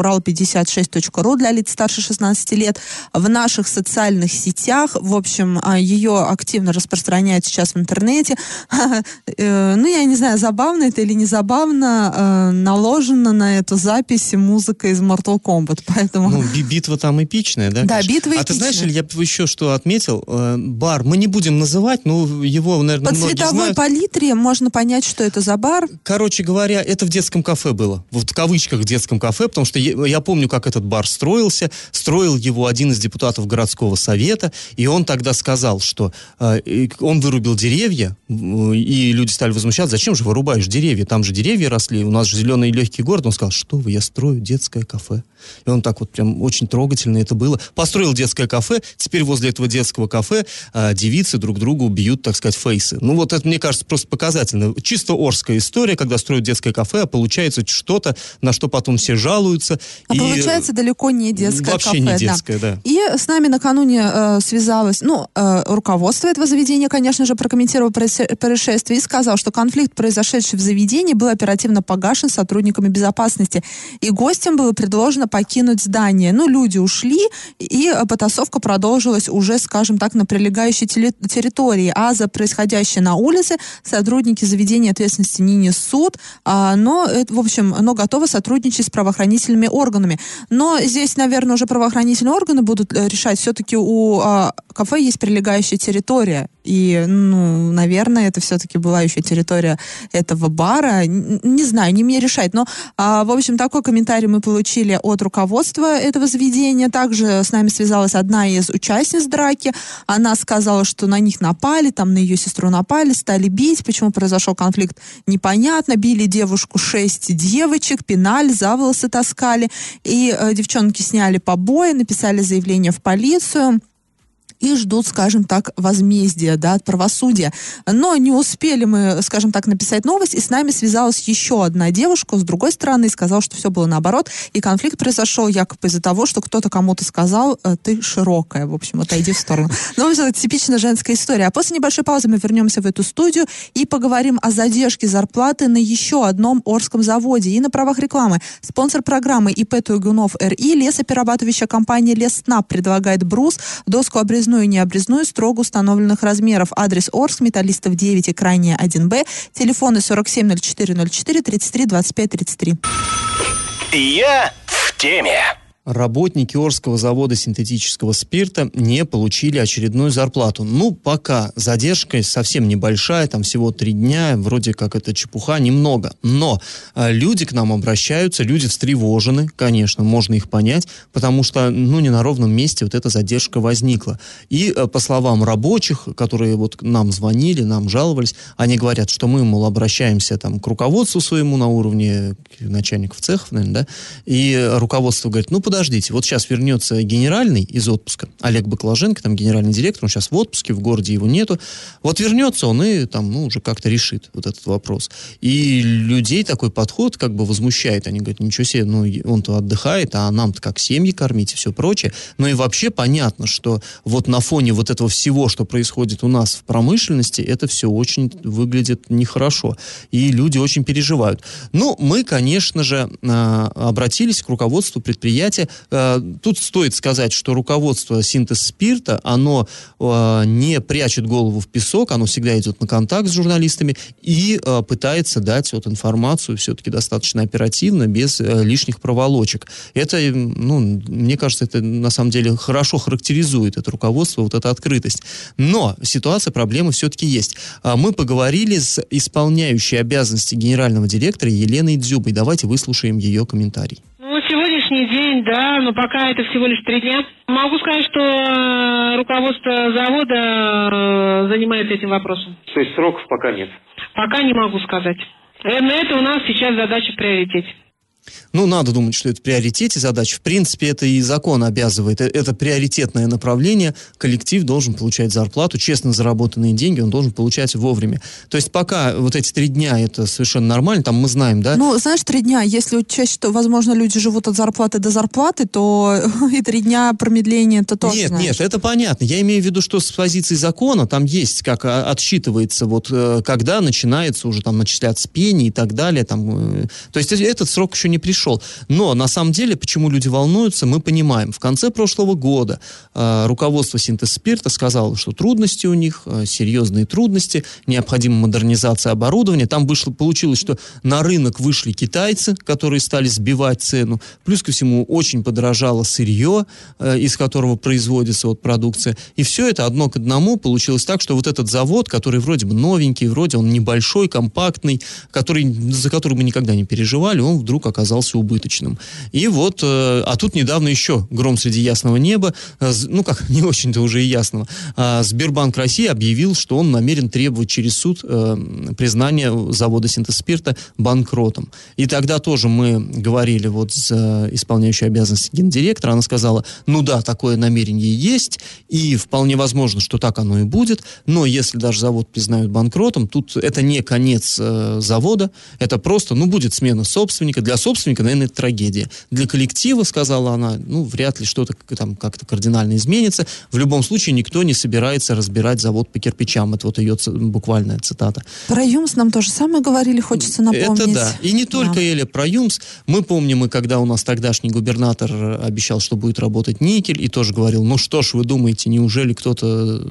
урал56.ру 0.56 1.36
для 1.36 1.52
лиц 1.52 1.72
старше 1.72 2.02
16 2.02 2.52
лет. 2.54 2.80
В 3.13 3.30
наших 3.30 3.68
социальных 3.68 4.31
сетях, 4.31 4.92
в 5.00 5.16
общем, 5.16 5.60
а, 5.62 5.78
ее 5.78 6.19
активно 6.19 6.74
распространяют 6.74 7.46
сейчас 7.46 7.74
в 7.74 7.78
интернете. 7.78 8.36
Э, 9.38 9.75
ну, 9.75 9.88
я 9.88 10.04
не 10.06 10.16
знаю, 10.16 10.38
забавно 10.38 10.84
это 10.84 11.02
или 11.02 11.13
не 11.13 11.25
забавно, 11.25 12.13
э, 12.16 12.52
наложена 12.52 13.34
на 13.34 13.57
эту 13.57 13.75
запись 13.75 14.34
музыка 14.34 14.88
из 14.88 15.02
Mortal 15.02 15.42
Kombat, 15.42 15.84
поэтому... 15.88 16.30
Ну, 16.30 16.44
битва 16.63 16.98
там 16.98 17.22
эпичная, 17.24 17.72
да? 17.72 17.84
Да, 17.84 18.02
битва 18.02 18.31
эпичная. 18.31 18.42
А 18.42 18.44
ты 18.44 18.54
знаешь, 18.54 18.81
я 18.81 19.04
бы 19.04 19.22
еще 19.22 19.48
что 19.48 19.74
отметил? 19.74 20.24
Э, 20.28 20.56
бар, 20.57 21.04
мы 21.04 21.18
не 21.18 21.28
будем 21.28 21.60
называть, 21.60 22.06
но 22.06 22.44
его, 22.44 22.81
наверное, 22.81 23.12
По 23.12 23.16
цветовой 23.16 23.56
знают. 23.56 23.75
палитре 23.75 24.36
можно 24.36 24.69
понять, 24.69 25.06
что 25.06 25.24
это 25.24 25.42
за 25.42 25.57
бар. 25.57 25.88
Короче 26.04 26.44
говоря, 26.44 26.81
это 26.81 27.06
в 27.06 27.10
детском 27.10 27.44
кафе 27.44 27.74
было. 27.74 28.06
Вот 28.12 28.30
в 28.30 28.34
кавычках 28.34 28.80
в 28.80 28.86
детском 28.86 29.19
кафе, 29.19 29.48
потому 29.48 29.66
что 29.66 29.80
я, 29.80 30.06
я 30.06 30.22
помню, 30.22 30.44
как 30.47 30.68
этот 30.68 30.83
бар 30.83 31.07
строился. 31.07 31.69
Строил 31.92 32.36
его 32.36 32.68
один 32.68 32.92
из 32.92 33.00
депутатов 33.00 33.47
городского 33.47 33.95
совета, 33.95 34.51
и 34.75 34.88
он 34.88 35.06
тогда 35.06 35.33
сказал, 35.33 35.80
что 35.80 36.12
э, 36.39 36.88
он 37.00 37.19
вырубил 37.19 37.56
деревья, 37.56 38.15
и 38.27 39.12
люди 39.13 39.31
стали 39.31 39.51
возмущаться, 39.51 39.92
зачем 39.92 40.15
же 40.15 40.24
вырубаешь 40.24 40.68
деревья? 40.68 41.06
Там 41.06 41.24
же 41.24 41.33
деревья 41.33 41.69
росли, 41.69 42.03
у 42.03 42.12
нас 42.12 42.27
же 42.27 42.38
зеленый 42.38 42.69
и 42.69 42.71
легкий 42.71 43.03
город. 43.03 43.25
Он 43.25 43.31
сказал, 43.31 43.51
что 43.51 43.77
вы, 43.77 43.92
я 43.92 44.01
строю 44.01 44.39
детское 44.39 44.83
кафе. 44.83 45.24
И 45.65 45.69
он 45.69 45.81
так 45.81 46.00
вот 46.00 46.12
прям 46.12 46.42
очень 46.42 46.68
трогательно 46.68 47.18
это 47.18 47.36
было. 47.36 47.59
Построил 47.75 48.13
детское 48.13 48.47
кафе, 48.47 48.81
теперь 48.97 49.24
возле 49.24 49.50
этого 49.50 49.68
детского 49.68 50.07
кафе 50.07 50.45
а, 50.74 50.94
девицы 50.94 51.38
друг 51.38 51.59
другу 51.59 51.88
бьют, 51.89 52.21
так 52.21 52.36
сказать, 52.36 52.56
фейсы. 52.56 52.97
Ну 53.01 53.15
вот 53.15 53.33
это, 53.33 53.47
мне 53.47 53.59
кажется, 53.59 53.86
просто 53.86 54.07
показательно. 54.07 54.74
Чисто 54.81 55.13
орская 55.13 55.57
история, 55.57 55.95
когда 55.95 56.18
строят 56.18 56.44
детское 56.44 56.74
кафе, 56.74 57.01
а 57.01 57.06
получается 57.06 57.63
что-то, 57.65 58.15
на 58.42 58.53
что 58.53 58.68
потом 58.68 58.97
все 58.97 59.15
жалуются. 59.15 59.80
А 60.07 60.15
и... 60.15 60.34
получается 60.35 60.73
далеко 60.73 61.11
не 61.11 61.33
детское 61.33 61.71
Вообще 61.71 61.89
кафе. 61.89 61.99
не 61.99 62.17
детское, 62.17 62.59
да. 62.59 62.73
да. 62.75 62.81
И 62.83 62.99
с 63.17 63.27
нами 63.27 63.47
накануне 63.47 64.03
э, 64.03 64.39
связалось, 64.41 65.01
ну, 65.01 65.27
э, 65.35 65.63
руководство 65.67 66.27
этого 66.27 66.47
заведения, 66.47 66.89
конечно 66.89 67.25
же, 67.25 67.35
прокомментировало 67.35 67.91
происшествие 67.91 68.99
и 68.99 69.01
сказал, 69.01 69.37
что 69.37 69.51
конфликт, 69.51 69.95
произошедший 69.95 70.57
в 70.59 70.61
заведении, 70.61 71.13
был 71.13 71.27
оперативно 71.27 71.81
погашен 71.81 72.29
сотрудниками 72.29 72.87
безопасности. 72.87 73.63
И 74.01 74.09
гостям 74.09 74.56
было 74.56 74.71
предложено 74.71 75.27
покинуть 75.27 75.81
здание. 75.81 76.33
Ну, 76.33 76.47
люди 76.47 76.77
ушли, 76.77 77.19
и 77.59 77.92
э, 77.94 78.06
потасовка 78.06 78.59
продолжилась 78.59 79.30
уже, 79.30 79.57
скажем 79.59 79.97
так, 79.97 80.13
на 80.13 80.25
прилегающей 80.25 80.87
территории. 80.87 81.92
А 81.95 82.13
за 82.13 82.27
происходящее 82.27 83.01
на 83.04 83.15
улице 83.15 83.57
сотрудники 83.83 84.45
заведения 84.45 84.92
ответственности 84.92 85.42
не 85.42 85.56
несут, 85.56 86.18
а, 86.44 86.75
но, 86.75 87.07
в 87.30 87.39
общем, 87.39 87.75
но 87.80 87.94
готовы 87.94 88.27
сотрудничать 88.27 88.87
с 88.87 88.89
правоохранительными 88.89 89.68
органами. 89.68 90.19
Но 90.49 90.79
здесь, 90.81 91.17
наверное, 91.17 91.55
уже 91.55 91.65
правоохранительные 91.65 92.33
органы 92.33 92.61
будут 92.61 92.94
э, 92.94 93.07
решать. 93.07 93.39
Все-таки 93.39 93.77
у 93.77 94.19
а, 94.19 94.53
кафе 94.73 95.01
есть 95.01 95.19
прилегающая 95.19 95.77
территория. 95.77 96.47
И, 96.63 97.05
ну, 97.07 97.71
наверное, 97.71 98.27
это 98.27 98.41
все-таки 98.41 98.77
была 98.77 99.01
еще 99.01 99.21
территория 99.21 99.77
этого 100.11 100.49
бара. 100.49 101.05
Не, 101.05 101.63
знаю, 101.63 101.94
не 101.94 102.03
мне 102.03 102.19
решать. 102.19 102.53
Но, 102.53 102.65
а, 102.97 103.23
в 103.23 103.31
общем, 103.31 103.57
такой 103.57 103.83
комментарий 103.83 104.27
мы 104.27 104.41
получили 104.41 104.99
от 105.01 105.21
руководства 105.21 105.97
этого 105.97 106.27
заведения. 106.27 106.89
Также 106.89 107.44
с 107.44 107.51
нами 107.51 107.69
связалась 107.69 108.15
одна 108.15 108.47
из 108.47 108.69
участниц 108.69 109.25
драки. 109.25 109.73
Она 110.07 110.35
сказала, 110.35 110.83
что 110.83 111.07
на 111.07 111.19
них 111.19 111.39
напали, 111.39 111.91
там 111.91 112.13
на 112.13 112.17
ее 112.17 112.35
сестру 112.35 112.69
напали, 112.69 113.13
стали 113.13 113.47
бить. 113.47 113.85
Почему 113.85 114.11
произошел 114.11 114.55
конфликт, 114.55 114.97
непонятно. 115.27 115.95
Били 115.95 116.25
девушку 116.25 116.77
шесть 116.77 117.35
девочек, 117.35 118.03
пинали, 118.03 118.51
за 118.51 118.75
волосы 118.75 119.07
таскали. 119.07 119.69
Э, 120.16 120.54
девчонки 120.54 121.02
сняли 121.02 121.38
побои, 121.38 121.94
написали 121.94 122.42
заявление 122.42 122.92
в 122.92 123.02
полицию 123.02 123.80
и 124.59 124.76
ждут, 124.76 125.07
скажем 125.07 125.44
так, 125.44 125.71
возмездия, 125.78 126.57
да, 126.57 126.74
от 126.74 126.83
правосудия. 126.83 127.52
Но 127.85 128.16
не 128.16 128.31
успели 128.31 128.85
мы, 128.85 129.21
скажем 129.21 129.52
так, 129.52 129.68
написать 129.68 130.06
новость, 130.06 130.33
и 130.33 130.40
с 130.40 130.50
нами 130.50 130.71
связалась 130.71 131.19
еще 131.28 131.64
одна 131.64 131.92
девушка 131.92 132.38
с 132.38 132.44
другой 132.44 132.71
стороны 132.71 133.09
сказала, 133.09 133.42
что 133.42 133.56
все 133.56 133.69
было 133.69 133.85
наоборот, 133.85 134.30
и 134.54 134.62
конфликт 134.62 134.97
произошел 134.97 135.47
якобы 135.47 135.88
из-за 135.88 136.02
того, 136.02 136.26
что 136.26 136.42
кто-то 136.42 136.69
кому-то 136.69 137.04
сказал, 137.04 137.59
«Э, 137.64 137.76
ты 137.81 138.02
широкая, 138.02 138.66
в 138.66 138.74
общем, 138.74 139.02
отойди 139.02 139.31
в 139.31 139.38
сторону. 139.38 139.69
Ну, 139.97 140.12
это 140.12 140.31
типичная 140.31 140.78
женская 140.78 141.14
история. 141.14 141.47
А 141.47 141.52
после 141.52 141.78
небольшой 141.78 142.04
паузы 142.04 142.28
мы 142.28 142.38
вернемся 142.38 142.81
в 142.81 142.85
эту 142.85 143.04
студию 143.04 143.45
и 143.74 143.85
поговорим 143.85 144.40
о 144.42 144.52
задержке 144.52 145.07
зарплаты 145.07 145.68
на 145.68 145.78
еще 145.78 146.26
одном 146.26 146.62
Орском 146.66 147.04
заводе 147.04 147.50
и 147.52 147.59
на 147.59 147.69
правах 147.69 148.00
рекламы. 148.00 148.40
Спонсор 148.62 149.02
программы 149.02 149.52
ИП 149.52 149.83
Туйгунов 149.83 150.35
РИ, 150.40 150.76
лесоперерабатывающая 150.76 151.68
компания 151.68 152.16
Леснап 152.16 152.68
предлагает 152.68 153.24
брус, 153.24 153.59
доску 153.85 154.19
обрезания 154.19 154.44
обрезную 154.45 154.64
и 154.64 154.68
необрезную 154.68 155.25
строго 155.25 155.61
установленных 155.61 156.21
размеров. 156.23 156.69
Адрес 156.75 157.09
Орск, 157.11 157.42
Металлистов 157.42 157.95
9 157.95 158.30
и 158.30 158.33
крайняя 158.33 158.78
1Б. 158.78 159.25
Телефоны 159.54 160.02
470404 160.02 161.42
33 161.42 161.85
25 161.85 162.30
33. 162.30 162.75
Я 163.94 164.54
в 164.66 164.97
теме. 164.97 165.65
Работники 165.85 166.57
Орского 166.57 166.97
завода 166.97 167.35
синтетического 167.35 168.11
спирта 168.13 168.71
не 168.73 169.06
получили 169.06 169.59
очередную 169.59 170.09
зарплату. 170.09 170.63
Ну, 170.63 170.95
пока 170.95 171.51
задержка 171.56 172.23
совсем 172.23 172.68
небольшая, 172.68 173.27
там 173.27 173.44
всего 173.44 173.71
три 173.71 173.94
дня, 173.94 174.33
вроде 174.35 174.73
как 174.73 174.95
это 174.95 175.13
чепуха, 175.13 175.59
немного. 175.59 176.15
Но 176.23 176.59
э, 176.95 177.11
люди 177.11 177.45
к 177.45 177.51
нам 177.51 177.71
обращаются, 177.71 178.42
люди 178.42 178.68
встревожены, 178.68 179.47
конечно, 179.56 180.04
можно 180.04 180.33
их 180.33 180.49
понять, 180.49 180.87
потому 181.13 181.44
что, 181.44 181.69
ну, 181.69 181.99
не 181.99 182.09
на 182.09 182.23
ровном 182.23 182.51
месте 182.51 182.83
вот 182.83 182.95
эта 182.95 183.09
задержка 183.09 183.59
возникла. 183.59 184.19
И, 184.49 184.73
э, 184.75 184.87
по 184.87 184.97
словам 184.97 185.44
рабочих, 185.44 186.07
которые 186.18 186.56
вот 186.56 186.81
нам 186.81 187.11
звонили, 187.11 187.61
нам 187.61 187.89
жаловались, 187.89 188.33
они 188.57 188.77
говорят, 188.77 189.11
что 189.11 189.27
мы, 189.27 189.44
мол, 189.44 189.65
обращаемся 189.65 190.39
там 190.39 190.59
к 190.59 190.65
руководству 190.65 191.21
своему 191.21 191.57
на 191.57 191.68
уровне 191.68 192.33
начальников 192.59 193.21
цехов, 193.21 193.51
наверное, 193.51 193.83
да, 193.83 193.87
и 194.25 194.69
руководство 194.80 195.30
говорит, 195.30 195.51
ну, 195.51 195.61
подождите, 195.75 196.13
вот 196.13 196.23
сейчас 196.23 196.49
вернется 196.49 197.03
генеральный 197.03 197.63
из 197.63 197.89
отпуска, 197.89 198.29
Олег 198.39 198.65
Баклаженко, 198.65 199.21
там 199.21 199.35
генеральный 199.35 199.73
директор, 199.73 200.05
он 200.05 200.09
сейчас 200.09 200.31
в 200.31 200.35
отпуске, 200.37 200.73
в 200.73 200.79
городе 200.79 201.11
его 201.11 201.27
нету, 201.27 201.59
вот 202.01 202.21
вернется 202.21 202.67
он 202.67 202.81
и 202.81 203.05
там, 203.05 203.29
ну, 203.29 203.47
уже 203.47 203.59
как-то 203.59 203.89
решит 203.89 204.29
вот 204.33 204.45
этот 204.45 204.65
вопрос. 204.67 205.11
И 205.41 205.81
людей 205.81 206.45
такой 206.45 206.71
подход 206.71 207.17
как 207.17 207.35
бы 207.35 207.44
возмущает, 207.44 208.07
они 208.07 208.19
говорят, 208.19 208.39
ничего 208.39 208.63
себе, 208.63 208.85
ну, 208.85 209.05
он-то 209.25 209.57
отдыхает, 209.57 210.15
а 210.15 210.31
нам-то 210.31 210.61
как 210.61 210.79
семьи 210.79 211.11
кормить 211.11 211.51
и 211.51 211.57
все 211.57 211.73
прочее, 211.73 212.13
но 212.37 212.47
и 212.47 212.53
вообще 212.53 212.89
понятно, 212.89 213.45
что 213.45 213.81
вот 214.05 214.29
на 214.29 214.39
фоне 214.39 214.71
вот 214.71 214.89
этого 214.89 215.09
всего, 215.09 215.49
что 215.49 215.65
происходит 215.65 216.23
у 216.23 216.29
нас 216.29 216.55
в 216.55 216.63
промышленности, 216.63 217.41
это 217.41 217.67
все 217.67 217.89
очень 217.89 218.31
выглядит 218.45 219.09
нехорошо, 219.09 219.75
и 220.11 220.31
люди 220.31 220.57
очень 220.57 220.85
переживают. 220.85 221.41
Ну, 221.73 221.97
мы, 221.99 222.23
конечно 222.23 222.81
же, 222.81 223.09
а, 223.23 223.71
обратились 223.75 224.41
к 224.41 224.47
руководству 224.47 225.01
предприятия, 225.01 225.65
Э, 225.92 226.22
тут 226.42 226.57
стоит 226.57 226.94
сказать, 226.94 227.31
что 227.31 227.54
руководство 227.54 228.22
синтез 228.24 228.62
спирта, 228.62 229.19
оно 229.24 229.68
э, 230.00 230.44
не 230.45 230.81
прячет 230.81 231.28
голову 231.28 231.60
в 231.60 231.68
песок, 231.68 232.12
оно 232.12 232.26
всегда 232.26 232.57
идет 232.60 232.81
на 232.81 232.88
контакт 232.88 233.28
с 233.28 233.31
журналистами 233.31 233.95
и 234.22 234.60
э, 234.64 234.84
пытается 234.88 235.40
дать 235.40 235.72
вот 235.74 235.88
информацию 235.88 236.57
все-таки 236.57 236.90
достаточно 236.90 237.42
оперативно, 237.42 238.07
без 238.07 238.40
лишних 238.40 239.00
проволочек. 239.00 239.68
Это, 239.94 240.18
ну, 240.18 240.80
мне 240.80 241.38
кажется, 241.38 241.66
это 241.66 241.81
на 241.81 242.10
самом 242.10 242.31
деле 242.31 242.56
хорошо 242.56 242.98
характеризует 242.98 243.78
это 243.78 243.92
руководство, 243.92 244.42
вот 244.42 244.54
эта 244.54 244.69
открытость. 244.69 245.22
Но 245.57 245.95
ситуация, 246.02 246.52
проблемы 246.52 246.92
все-таки 246.92 247.26
есть. 247.26 247.56
Мы 247.84 248.14
поговорили 248.14 248.78
с 248.78 249.02
исполняющей 249.10 250.00
обязанности 250.00 250.56
генерального 250.56 251.07
директора 251.07 251.52
Еленой 251.52 251.98
Дзюбой. 251.98 252.34
Давайте 252.34 252.68
выслушаем 252.68 253.18
ее 253.18 253.45
комментарий 253.45 254.02
сегодняшний 254.95 255.06
день, 255.07 255.44
да, 255.44 255.80
но 255.81 255.94
пока 255.94 256.30
это 256.30 256.44
всего 256.45 256.66
лишь 256.66 256.81
три 256.85 257.02
дня. 257.02 257.23
Могу 257.47 257.78
сказать, 257.80 258.06
что 258.06 258.19
э, 258.19 259.16
руководство 259.18 259.92
завода 259.92 260.35
э, 260.35 261.47
занимается 261.49 261.94
этим 261.94 262.09
вопросом. 262.09 262.56
То 262.73 262.80
есть 262.80 262.95
сроков 262.95 263.21
пока 263.28 263.52
нет? 263.52 263.69
Пока 264.14 264.42
не 264.42 264.54
могу 264.54 264.80
сказать. 264.80 265.18
Э, 265.64 265.81
на 265.81 265.92
это 265.94 266.16
у 266.18 266.21
нас 266.21 266.40
сейчас 266.47 266.75
задача 266.75 267.11
в 267.11 267.16
приоритете. 267.16 267.68
Ну, 268.56 268.68
надо 268.68 268.94
думать, 268.94 269.14
что 269.14 269.28
это 269.28 269.42
в 269.42 269.42
приоритете 269.42 270.00
задач. 270.00 270.33
В 270.33 270.40
принципе, 270.40 270.88
это 270.88 271.06
и 271.06 271.19
закон 271.21 271.62
обязывает. 271.66 272.21
Э, 272.21 272.28
это 272.28 272.56
приоритетное 272.56 273.28
направление. 273.28 273.94
Коллектив 274.18 274.64
должен 274.64 274.94
получать 274.94 275.33
зарплату, 275.33 275.78
честно 275.78 276.14
заработанные 276.14 276.71
деньги 276.71 277.02
он 277.02 277.09
должен 277.09 277.33
получать 277.33 277.76
вовремя. 277.76 278.21
То 278.47 278.56
есть 278.56 278.71
пока 278.71 279.14
вот 279.18 279.35
эти 279.35 279.52
три 279.52 279.68
дня 279.68 280.00
это 280.00 280.26
совершенно 280.26 280.68
нормально, 280.68 281.04
там 281.04 281.16
мы 281.16 281.28
знаем, 281.28 281.62
да? 281.62 281.76
Ну, 281.76 281.97
знаешь, 282.00 282.24
три 282.24 282.42
дня, 282.42 282.62
если 282.62 282.95
учесть, 282.95 283.33
что, 283.33 283.52
возможно, 283.52 283.92
люди 283.92 284.21
живут 284.21 284.47
от 284.47 284.56
зарплаты 284.56 285.00
до 285.00 285.09
зарплаты, 285.09 285.68
то 285.68 286.18
и 286.54 286.62
три 286.62 286.80
дня 286.80 287.12
промедления 287.19 287.81
это 287.81 287.97
тоже, 287.97 288.16
Нет, 288.16 288.28
знаешь. 288.30 288.45
нет, 288.45 288.62
это 288.62 288.80
понятно. 288.80 289.26
Я 289.26 289.42
имею 289.42 289.62
в 289.62 289.66
виду, 289.66 289.81
что 289.81 290.00
с 290.00 290.09
позиции 290.14 290.56
закона 290.56 291.07
там 291.07 291.26
есть, 291.26 291.62
как 291.62 291.83
отсчитывается, 291.83 292.85
вот 292.85 293.07
э, 293.12 293.42
когда 293.44 293.81
начинается 293.81 294.47
уже 294.47 294.62
там 294.62 294.78
начисляться 294.78 295.28
пени 295.28 295.68
и 295.68 295.71
так 295.71 295.94
далее. 295.94 296.24
Там, 296.24 296.83
э, 296.83 296.88
то 297.12 297.19
есть 297.19 297.33
этот 297.33 297.69
срок 297.69 297.95
еще 297.95 298.07
не 298.07 298.18
пришел 298.18 298.44
пришел. 298.45 298.61
Но 298.87 299.14
на 299.14 299.28
самом 299.28 299.52
деле, 299.52 299.75
почему 299.75 300.09
люди 300.09 300.28
волнуются, 300.28 300.85
мы 300.85 300.99
понимаем. 300.99 301.52
В 301.52 301.59
конце 301.59 301.90
прошлого 301.90 302.35
года 302.35 302.80
э, 303.14 303.45
руководство 303.47 303.99
синтез 303.99 304.33
спирта 304.33 304.69
сказало, 304.69 305.16
что 305.16 305.31
трудности 305.31 305.87
у 305.87 305.94
них, 305.94 306.21
э, 306.25 306.45
серьезные 306.45 307.06
трудности, 307.06 307.64
необходима 307.87 308.35
модернизация 308.35 309.11
оборудования. 309.11 309.66
Там 309.66 309.87
вышло, 309.87 310.11
получилось, 310.11 310.59
что 310.59 310.78
на 311.04 311.23
рынок 311.23 311.59
вышли 311.59 311.92
китайцы, 311.92 312.56
которые 312.56 312.99
стали 312.99 313.28
сбивать 313.28 313.81
цену. 313.81 314.19
Плюс 314.44 314.61
ко 314.64 314.71
всему 314.71 315.04
очень 315.06 315.44
подорожало 315.44 316.04
сырье, 316.04 316.66
э, 316.99 317.19
из 317.19 317.37
которого 317.37 317.75
производится 317.75 318.47
вот 318.47 318.61
продукция. 318.61 319.18
И 319.35 319.44
все 319.44 319.69
это 319.69 319.85
одно 319.85 320.09
к 320.09 320.18
одному 320.18 320.57
получилось 320.57 321.06
так, 321.06 321.21
что 321.21 321.35
вот 321.35 321.47
этот 321.47 321.69
завод, 321.69 322.09
который 322.09 322.40
вроде 322.40 322.66
бы 322.66 322.73
новенький, 322.73 323.28
вроде 323.28 323.57
он 323.57 323.69
небольшой, 323.69 324.28
компактный, 324.28 325.02
который, 325.31 325.66
за 325.92 326.09
который 326.09 326.35
мы 326.35 326.44
никогда 326.44 326.75
не 326.75 326.85
переживали, 326.85 327.42
он 327.42 327.59
вдруг 327.59 327.85
оказался 327.85 328.34
оказался 328.35 328.37
убыточным. 328.37 328.97
И 329.31 329.47
вот, 329.47 329.80
э, 329.83 330.23
а 330.25 330.35
тут 330.35 330.56
недавно 330.56 330.89
еще 330.89 331.27
гром 331.30 331.57
среди 331.57 331.81
ясного 331.81 332.18
неба, 332.18 332.54
э, 332.80 332.92
ну 333.07 333.23
как, 333.23 333.49
не 333.49 333.63
очень-то 333.63 334.01
уже 334.01 334.23
и 334.23 334.27
ясного, 334.27 334.68
а 334.95 335.23
Сбербанк 335.23 335.77
России 335.77 336.07
объявил, 336.07 336.56
что 336.56 336.77
он 336.77 336.92
намерен 336.92 337.30
требовать 337.30 337.69
через 337.69 337.97
суд 337.97 338.19
э, 338.23 338.57
признания 338.97 339.51
завода 339.71 340.07
синтез-спирта 340.07 340.75
банкротом. 340.97 341.69
И 341.97 342.06
тогда 342.07 342.39
тоже 342.39 342.68
мы 342.68 342.99
говорили 342.99 343.68
вот 343.68 343.92
с 343.94 344.11
исполняющей 344.51 345.07
обязанности 345.07 345.49
гендиректора, 345.54 346.13
она 346.13 346.21
сказала, 346.21 346.63
ну 346.85 347.01
да, 347.01 347.21
такое 347.21 347.57
намерение 347.57 348.13
есть, 348.13 348.59
и 348.89 349.15
вполне 349.15 349.56
возможно, 349.56 350.01
что 350.01 350.18
так 350.18 350.39
оно 350.39 350.59
и 350.59 350.63
будет, 350.63 351.04
но 351.25 351.45
если 351.45 351.77
даже 351.77 351.99
завод 351.99 352.27
признают 352.31 352.71
банкротом, 352.71 353.27
тут 353.27 353.57
это 353.57 353.81
не 353.81 354.01
конец 354.01 354.56
завода, 354.56 355.51
это 355.80 355.97
просто, 355.97 356.35
ну, 356.35 356.45
будет 356.45 356.73
смена 356.73 357.04
собственника. 357.04 357.61
Для 357.61 357.77
собственника 357.77 358.23
наверное, 358.25 358.47
это 358.47 358.55
трагедия. 358.55 359.09
Для 359.31 359.47
коллектива, 359.47 360.03
сказала 360.03 360.53
она, 360.53 360.77
ну, 360.85 361.03
вряд 361.03 361.39
ли 361.39 361.45
что-то 361.45 361.73
там 361.95 362.15
как-то 362.15 362.45
кардинально 362.45 362.95
изменится. 362.97 363.45
В 363.71 363.77
любом 363.77 364.03
случае 364.03 364.33
никто 364.33 364.63
не 364.63 364.73
собирается 364.73 365.35
разбирать 365.35 365.81
завод 365.81 366.09
по 366.09 366.19
кирпичам. 366.19 366.73
Это 366.73 366.87
вот 366.87 366.97
ее 366.97 367.17
буквальная 367.25 367.99
цитата. 367.99 368.44
Про 368.67 368.83
ЮМС 368.83 369.15
нам 369.15 369.31
тоже 369.31 369.49
самое 369.49 369.83
говорили, 369.83 370.19
хочется 370.19 370.61
напомнить. 370.61 371.01
Это 371.01 371.13
да. 371.13 371.33
И 371.41 371.53
не 371.53 371.65
только, 371.65 371.95
да. 371.95 372.01
Эля, 372.01 372.25
про 372.25 372.45
ЮМС. 372.47 372.79
Мы 373.07 373.21
помним, 373.21 373.65
и 373.65 373.69
когда 373.69 373.99
у 373.99 374.05
нас 374.05 374.23
тогдашний 374.23 374.69
губернатор 374.69 375.31
обещал, 375.61 375.99
что 375.99 376.15
будет 376.15 376.39
работать 376.39 376.81
никель, 376.81 377.21
и 377.21 377.27
тоже 377.27 377.53
говорил, 377.53 377.83
ну 377.83 377.97
что 377.97 378.21
ж 378.21 378.33
вы 378.33 378.44
думаете, 378.44 378.89
неужели 378.89 379.33
кто-то 379.33 380.01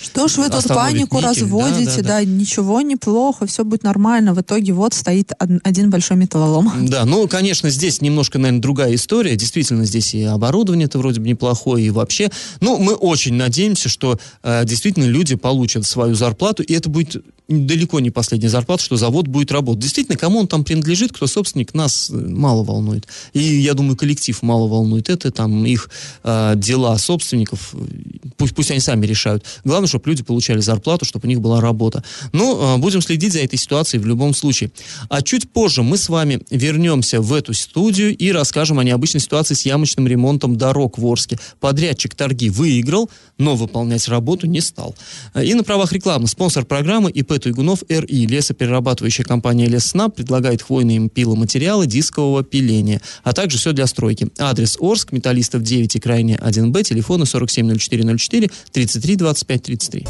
Что 0.00 0.28
ж 0.28 0.36
вы 0.36 0.50
тут 0.50 0.66
панику 0.68 1.16
никель? 1.16 1.28
разводите, 1.28 1.84
да, 1.84 1.96
да, 1.96 2.02
да. 2.02 2.08
да, 2.20 2.24
ничего 2.24 2.80
неплохо, 2.80 3.46
все 3.46 3.64
будет 3.64 3.82
нормально. 3.82 4.34
В 4.34 4.40
итоге 4.40 4.72
вот 4.72 4.94
стоит 4.94 5.32
один 5.38 5.90
большой 5.90 6.16
металлолом. 6.16 6.86
Да, 6.86 7.04
ну, 7.04 7.26
конечно, 7.28 7.43
конечно, 7.44 7.68
здесь 7.68 8.00
немножко, 8.00 8.38
наверное, 8.38 8.62
другая 8.62 8.94
история. 8.94 9.36
Действительно, 9.36 9.84
здесь 9.84 10.14
и 10.14 10.22
оборудование 10.22 10.86
это 10.86 10.96
вроде 10.96 11.20
бы 11.20 11.28
неплохое, 11.28 11.86
и 11.86 11.90
вообще. 11.90 12.30
Ну, 12.60 12.78
мы 12.78 12.94
очень 12.94 13.34
надеемся, 13.34 13.90
что 13.90 14.18
э, 14.42 14.64
действительно 14.64 15.04
люди 15.04 15.34
получат 15.34 15.84
свою 15.84 16.14
зарплату, 16.14 16.62
и 16.62 16.72
это 16.72 16.88
будет 16.88 17.22
далеко 17.48 18.00
не 18.00 18.10
последняя 18.10 18.48
зарплата, 18.48 18.82
что 18.82 18.96
завод 18.96 19.28
будет 19.28 19.52
работать. 19.52 19.82
Действительно, 19.82 20.16
кому 20.16 20.40
он 20.40 20.48
там 20.48 20.64
принадлежит, 20.64 21.12
кто 21.12 21.26
собственник, 21.26 21.74
нас 21.74 22.10
э, 22.10 22.14
мало 22.14 22.64
волнует. 22.64 23.06
И 23.34 23.40
я 23.40 23.74
думаю, 23.74 23.96
коллектив 23.96 24.40
мало 24.42 24.66
волнует. 24.66 25.10
Это 25.10 25.30
там 25.30 25.66
их 25.66 25.90
э, 26.22 26.54
дела 26.56 26.96
собственников, 26.96 27.74
пусть, 28.36 28.54
пусть 28.54 28.70
они 28.70 28.80
сами 28.80 29.04
решают. 29.06 29.44
Главное, 29.64 29.88
чтобы 29.88 30.08
люди 30.08 30.22
получали 30.22 30.60
зарплату, 30.60 31.04
чтобы 31.04 31.26
у 31.26 31.28
них 31.28 31.40
была 31.40 31.60
работа. 31.60 32.02
Ну, 32.32 32.76
э, 32.76 32.78
будем 32.78 33.02
следить 33.02 33.34
за 33.34 33.40
этой 33.40 33.58
ситуацией 33.58 34.02
в 34.02 34.06
любом 34.06 34.34
случае. 34.34 34.70
А 35.10 35.20
чуть 35.20 35.50
позже 35.50 35.82
мы 35.82 35.98
с 35.98 36.08
вами 36.08 36.40
вернемся 36.50 37.20
в 37.20 37.33
эту 37.34 37.52
студию 37.54 38.16
и 38.16 38.32
расскажем 38.32 38.78
о 38.78 38.84
необычной 38.84 39.20
ситуации 39.20 39.54
с 39.54 39.66
ямочным 39.66 40.06
ремонтом 40.06 40.56
дорог 40.56 40.98
в 40.98 41.06
Орске. 41.06 41.38
Подрядчик 41.60 42.14
торги 42.14 42.50
выиграл, 42.50 43.10
но 43.38 43.56
выполнять 43.56 44.08
работу 44.08 44.46
не 44.46 44.60
стал. 44.60 44.94
И 45.40 45.54
на 45.54 45.64
правах 45.64 45.92
рекламы 45.92 46.28
спонсор 46.28 46.64
программы 46.64 47.10
ИП 47.10 47.38
Туйгунов 47.40 47.82
РИ. 47.88 48.26
Лесоперерабатывающая 48.26 49.24
компания 49.24 49.66
Лесснаб 49.66 50.14
предлагает 50.14 50.62
хвойные 50.62 51.08
пиломатериалы 51.08 51.86
дискового 51.86 52.42
пиления, 52.42 53.00
а 53.22 53.32
также 53.32 53.58
все 53.58 53.72
для 53.72 53.86
стройки. 53.86 54.28
Адрес 54.38 54.76
Орск, 54.80 55.12
Металлистов 55.12 55.62
9 55.62 55.96
и 55.96 56.00
крайне 56.00 56.36
1Б, 56.36 56.82
телефоны 56.82 57.24
470404 57.24 58.50
33 58.72 59.16
25 59.16 59.62
33. 59.62 60.06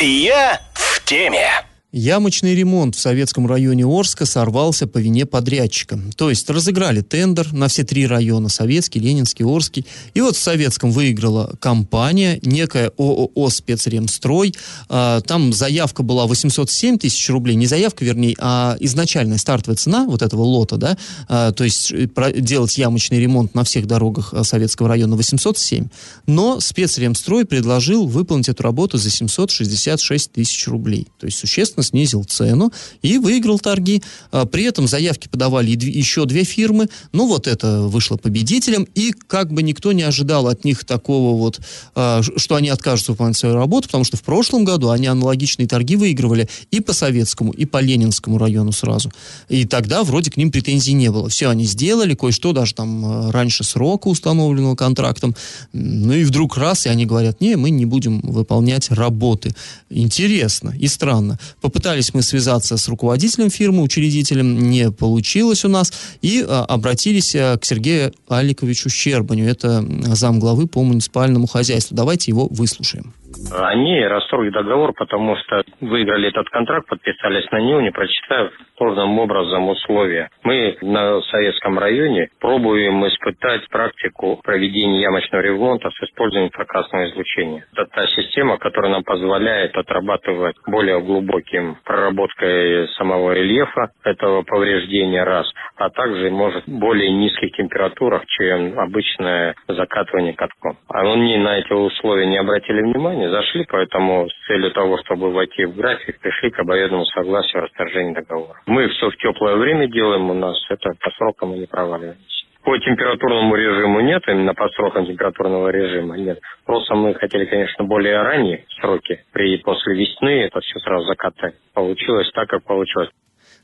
Я 0.00 0.60
в 0.74 1.04
теме. 1.04 1.73
Ямочный 1.96 2.56
ремонт 2.56 2.96
в 2.96 2.98
советском 2.98 3.46
районе 3.46 3.86
Орска 3.86 4.26
сорвался 4.26 4.88
по 4.88 4.98
вине 4.98 5.26
подрядчика. 5.26 5.96
То 6.16 6.28
есть 6.28 6.50
разыграли 6.50 7.02
тендер 7.02 7.52
на 7.52 7.68
все 7.68 7.84
три 7.84 8.04
района, 8.08 8.48
Советский, 8.48 8.98
Ленинский, 8.98 9.44
Орский. 9.44 9.86
И 10.12 10.20
вот 10.20 10.34
в 10.34 10.40
Советском 10.40 10.90
выиграла 10.90 11.54
компания, 11.60 12.40
некая 12.42 12.90
ООО 12.98 13.48
«Спецремстрой». 13.48 14.56
А, 14.88 15.20
там 15.20 15.52
заявка 15.52 16.02
была 16.02 16.26
807 16.26 16.98
тысяч 16.98 17.30
рублей, 17.30 17.54
не 17.54 17.66
заявка, 17.66 18.04
вернее, 18.04 18.34
а 18.40 18.76
изначальная 18.80 19.38
стартовая 19.38 19.76
цена 19.76 20.04
вот 20.06 20.22
этого 20.22 20.42
лота, 20.42 20.76
да, 20.78 20.98
а, 21.28 21.52
то 21.52 21.62
есть 21.62 21.92
э, 21.92 22.08
делать 22.40 22.76
ямочный 22.76 23.20
ремонт 23.20 23.54
на 23.54 23.62
всех 23.62 23.86
дорогах 23.86 24.34
а, 24.34 24.42
Советского 24.42 24.88
района 24.88 25.14
807. 25.14 25.86
Но 26.26 26.58
«Спецремстрой» 26.58 27.44
предложил 27.44 28.08
выполнить 28.08 28.48
эту 28.48 28.64
работу 28.64 28.98
за 28.98 29.10
766 29.10 30.32
тысяч 30.32 30.66
рублей. 30.66 31.06
То 31.20 31.26
есть 31.26 31.38
существенно 31.38 31.83
снизил 31.84 32.24
цену 32.24 32.72
и 33.02 33.18
выиграл 33.18 33.58
торги. 33.60 34.02
А, 34.32 34.46
при 34.46 34.64
этом 34.64 34.88
заявки 34.88 35.28
подавали 35.28 35.70
еще 35.70 36.24
две 36.26 36.44
фирмы. 36.44 36.88
Ну, 37.12 37.26
вот 37.28 37.46
это 37.46 37.82
вышло 37.82 38.16
победителем. 38.16 38.88
И 38.94 39.12
как 39.12 39.52
бы 39.52 39.62
никто 39.62 39.92
не 39.92 40.02
ожидал 40.02 40.48
от 40.48 40.64
них 40.64 40.84
такого 40.84 41.38
вот, 41.38 41.60
а, 41.94 42.22
что 42.22 42.56
они 42.56 42.68
откажутся 42.68 43.12
выполнять 43.12 43.36
свою 43.36 43.54
работу, 43.54 43.88
потому 43.88 44.04
что 44.04 44.16
в 44.16 44.22
прошлом 44.22 44.64
году 44.64 44.90
они 44.90 45.06
аналогичные 45.06 45.68
торги 45.68 45.96
выигрывали 45.96 46.48
и 46.70 46.80
по 46.80 46.92
Советскому, 46.92 47.52
и 47.52 47.64
по 47.64 47.80
Ленинскому 47.80 48.38
району 48.38 48.72
сразу. 48.72 49.12
И 49.48 49.64
тогда 49.64 50.02
вроде 50.02 50.30
к 50.30 50.36
ним 50.36 50.50
претензий 50.50 50.92
не 50.92 51.10
было. 51.10 51.28
Все 51.28 51.48
они 51.48 51.64
сделали, 51.64 52.14
кое-что 52.14 52.52
даже 52.52 52.74
там 52.74 53.04
а, 53.04 53.32
раньше 53.32 53.64
срока 53.64 54.08
установленного 54.08 54.76
контрактом. 54.76 55.34
Ну 55.72 56.12
и 56.12 56.24
вдруг 56.24 56.56
раз, 56.56 56.86
и 56.86 56.88
они 56.88 57.06
говорят, 57.06 57.40
не, 57.40 57.56
мы 57.56 57.70
не 57.70 57.84
будем 57.84 58.20
выполнять 58.20 58.90
работы. 58.90 59.54
Интересно 59.90 60.74
и 60.78 60.86
странно. 60.86 61.38
По 61.60 61.68
Попытались 61.74 62.14
мы 62.14 62.22
связаться 62.22 62.76
с 62.76 62.86
руководителем 62.86 63.50
фирмы, 63.50 63.82
учредителем, 63.82 64.70
не 64.70 64.92
получилось 64.92 65.64
у 65.64 65.68
нас, 65.68 65.92
и 66.22 66.44
а, 66.46 66.64
обратились 66.66 67.34
а, 67.34 67.58
к 67.58 67.64
Сергею 67.64 68.14
Аликовичу 68.28 68.88
Щербаню, 68.88 69.44
это 69.44 69.84
зам 70.14 70.38
главы 70.38 70.68
по 70.68 70.84
муниципальному 70.84 71.48
хозяйству. 71.48 71.96
Давайте 71.96 72.30
его 72.30 72.46
выслушаем. 72.46 73.12
Они 73.52 74.04
расторгли 74.04 74.50
договор, 74.50 74.92
потому 74.94 75.36
что 75.36 75.62
выиграли 75.80 76.28
этот 76.28 76.48
контракт, 76.50 76.88
подписались 76.88 77.50
на 77.50 77.60
него, 77.60 77.80
не 77.80 77.90
прочитав 77.90 78.52
должным 78.78 79.18
образом 79.18 79.68
условия. 79.68 80.30
Мы 80.42 80.76
на 80.82 81.20
Советском 81.22 81.78
районе 81.78 82.28
пробуем 82.40 83.06
испытать 83.06 83.68
практику 83.68 84.40
проведения 84.42 85.02
ямочного 85.02 85.42
ремонта 85.42 85.90
с 85.90 86.04
использованием 86.04 86.48
инфракрасного 86.48 87.08
излучения. 87.10 87.64
Это 87.72 87.86
та 87.86 88.06
система, 88.08 88.58
которая 88.58 88.92
нам 88.92 89.04
позволяет 89.04 89.76
отрабатывать 89.76 90.56
более 90.66 91.00
глубоким 91.00 91.76
проработкой 91.84 92.88
самого 92.96 93.32
рельефа 93.32 93.90
этого 94.04 94.42
повреждения 94.42 95.24
раз, 95.24 95.46
а 95.76 95.90
также 95.90 96.30
может 96.30 96.64
более 96.66 97.10
низких 97.10 97.52
температурах, 97.52 98.24
чем 98.26 98.78
обычное 98.78 99.54
закатывание 99.68 100.34
катком. 100.34 100.76
А 100.88 101.00
они 101.00 101.36
на 101.38 101.58
эти 101.58 101.72
условия 101.72 102.26
не 102.26 102.38
обратили 102.38 102.82
внимания, 102.82 103.23
зашли, 103.30 103.64
поэтому 103.68 104.28
с 104.28 104.46
целью 104.46 104.70
того, 104.72 104.98
чтобы 104.98 105.32
войти 105.32 105.64
в 105.64 105.76
график, 105.76 106.20
пришли 106.20 106.50
к 106.50 106.58
обоюдному 106.58 107.04
согласию 107.06 107.58
о 107.58 107.66
расторжении 107.66 108.14
договора. 108.14 108.60
Мы 108.66 108.88
все 108.88 109.10
в 109.10 109.16
теплое 109.16 109.56
время 109.56 109.86
делаем, 109.88 110.30
у 110.30 110.34
нас 110.34 110.56
это 110.70 110.92
по 111.00 111.10
срокам 111.12 111.50
мы 111.50 111.58
не 111.58 111.66
проваливаемся. 111.66 112.44
По 112.64 112.78
температурному 112.78 113.54
режиму 113.56 114.00
нет, 114.00 114.22
именно 114.26 114.54
по 114.54 114.68
срокам 114.70 115.04
температурного 115.04 115.68
режима 115.68 116.16
нет. 116.16 116.40
Просто 116.64 116.94
мы 116.94 117.12
хотели, 117.14 117.44
конечно, 117.44 117.84
более 117.84 118.22
ранние 118.22 118.64
сроки. 118.80 119.22
При 119.34 119.58
после 119.58 119.94
весны 119.94 120.44
это 120.44 120.60
все 120.60 120.78
сразу 120.80 121.04
закатать. 121.06 121.54
Получилось 121.74 122.30
так, 122.32 122.48
как 122.48 122.64
получилось. 122.64 123.10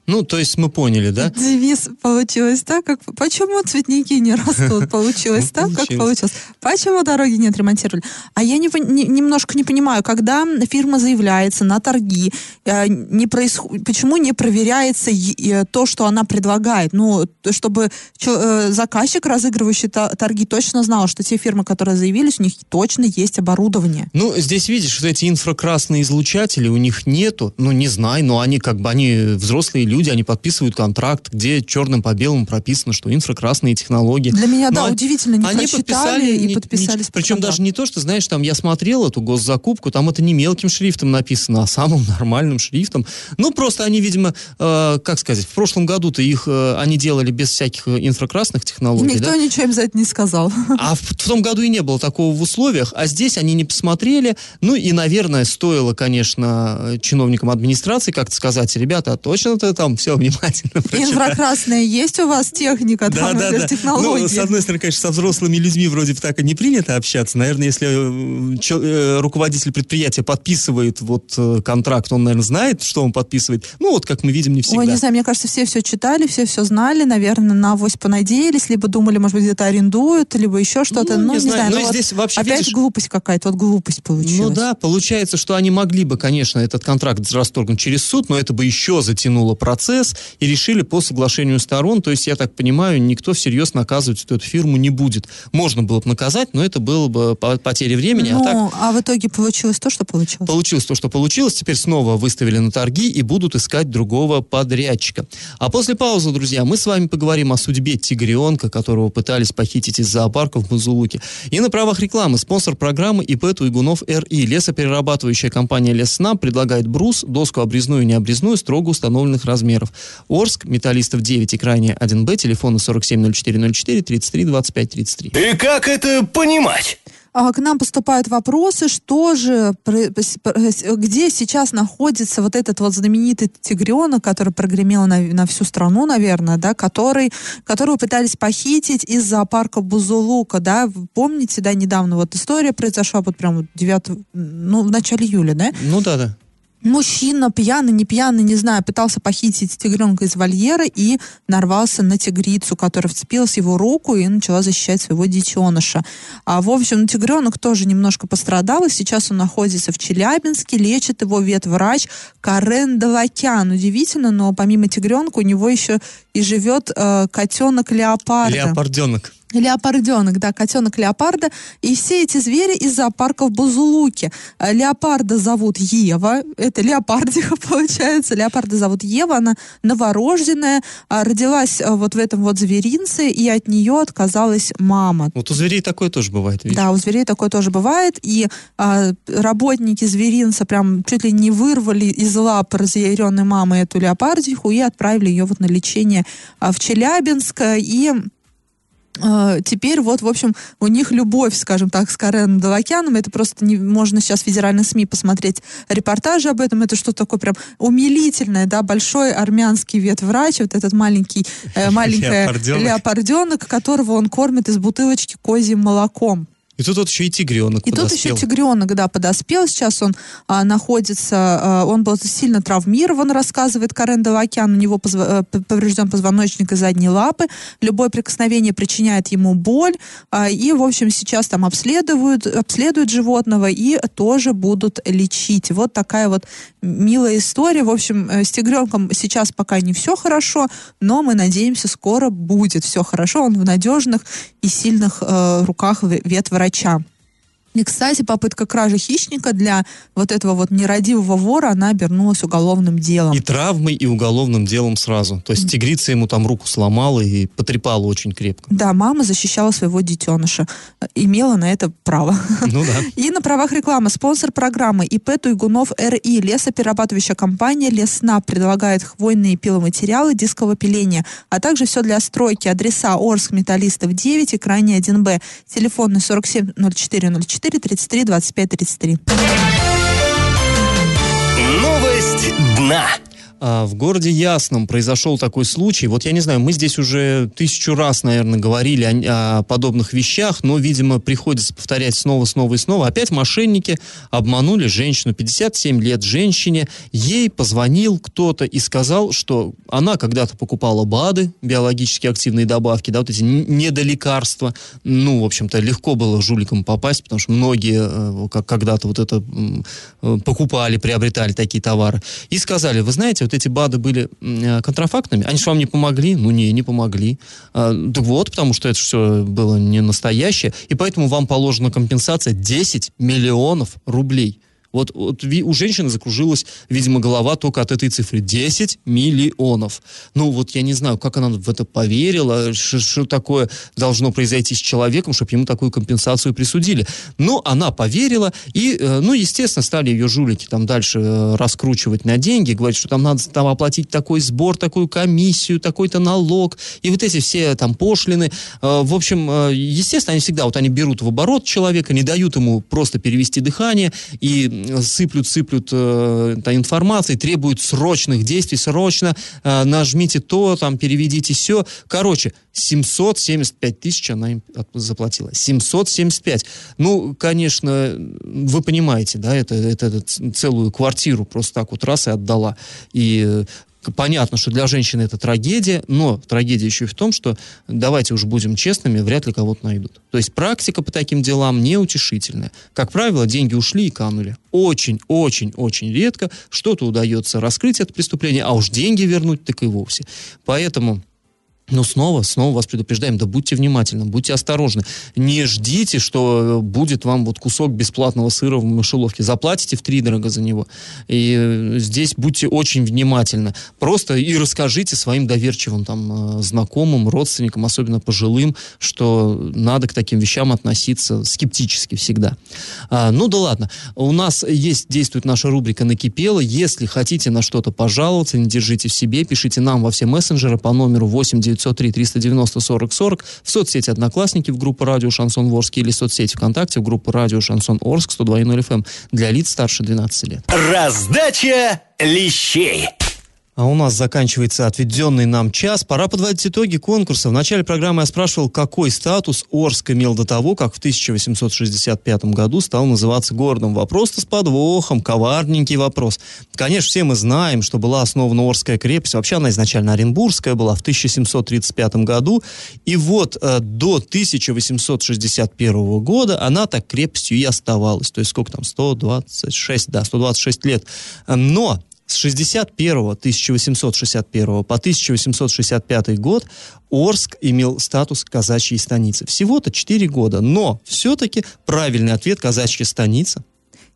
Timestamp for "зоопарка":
110.08-110.60, 139.26-139.80, 172.94-173.46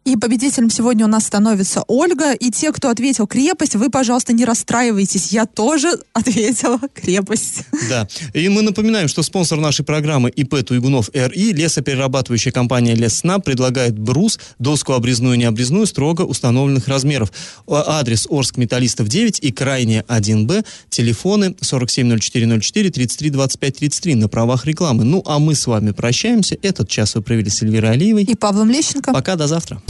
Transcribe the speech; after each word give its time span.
И 0.05 0.17
победителем 0.17 0.69
сегодня 0.69 1.07
у 1.07 1.09
нас 1.09 1.25
становится 1.25 1.83
Ольга. 1.89 2.33
И 2.35 2.51
те, 2.51 2.73
кто 2.73 2.91
ответил 2.91 3.27
крепость, 3.27 3.75
вы, 3.75 3.89
пожалуйста, 3.89 4.35
не 4.35 4.45
расстраивайтесь. 4.45 5.33
Я 5.33 5.47
тоже 5.47 5.99
ответила 6.13 6.79
крепость. 6.93 7.63
Да. 7.89 8.07
И 8.35 8.47
мы 8.51 8.61
напоминаем, 8.61 9.09
что 9.09 9.23
спонсор 9.23 9.59
нашей 9.61 9.83
программы 9.83 10.29
ИП 10.29 10.63
Туйгунов 10.63 11.09
РИ, 11.15 11.55
лесоперерабатывающая 11.55 12.53
компания 12.53 12.95
Лессна, 12.95 13.39
предлагает 13.39 13.99
брус, 13.99 14.39
доску 14.59 14.93
обрезную 14.93 15.37
и 15.37 15.39
необрезную 15.39 15.87
строго 15.87 16.23
установленных 16.23 16.87
размеров. 16.87 17.33
А- 17.67 17.99
Адрес 17.99 18.27
Орск 18.29 18.59
Металлистов 18.59 19.09
9 19.09 19.39
и 19.41 19.53
крайне 19.53 20.05
1Б. 20.07 20.67
Телефоны 20.91 21.55
470404 21.63 22.91
33 22.91 23.31
25 23.31 23.77
33 23.77 24.15
на 24.17 24.29
правах 24.29 24.67
рекламы. 24.67 25.05
Ну, 25.05 25.23
а 25.25 25.39
мы 25.39 25.55
с 25.55 25.67
вами 25.67 25.93
прощаемся. 25.93 26.59
Этот 26.61 26.91
час 26.91 27.15
вы 27.15 27.23
провели 27.23 27.49
с 27.49 27.63
Эльвирой 27.63 27.93
Алиевой. 27.93 28.25
И 28.25 28.35
Павлом 28.35 28.71
Лещенко. 28.71 29.11
Пока, 29.11 29.37
до 29.37 29.47
завтра. 29.47 29.81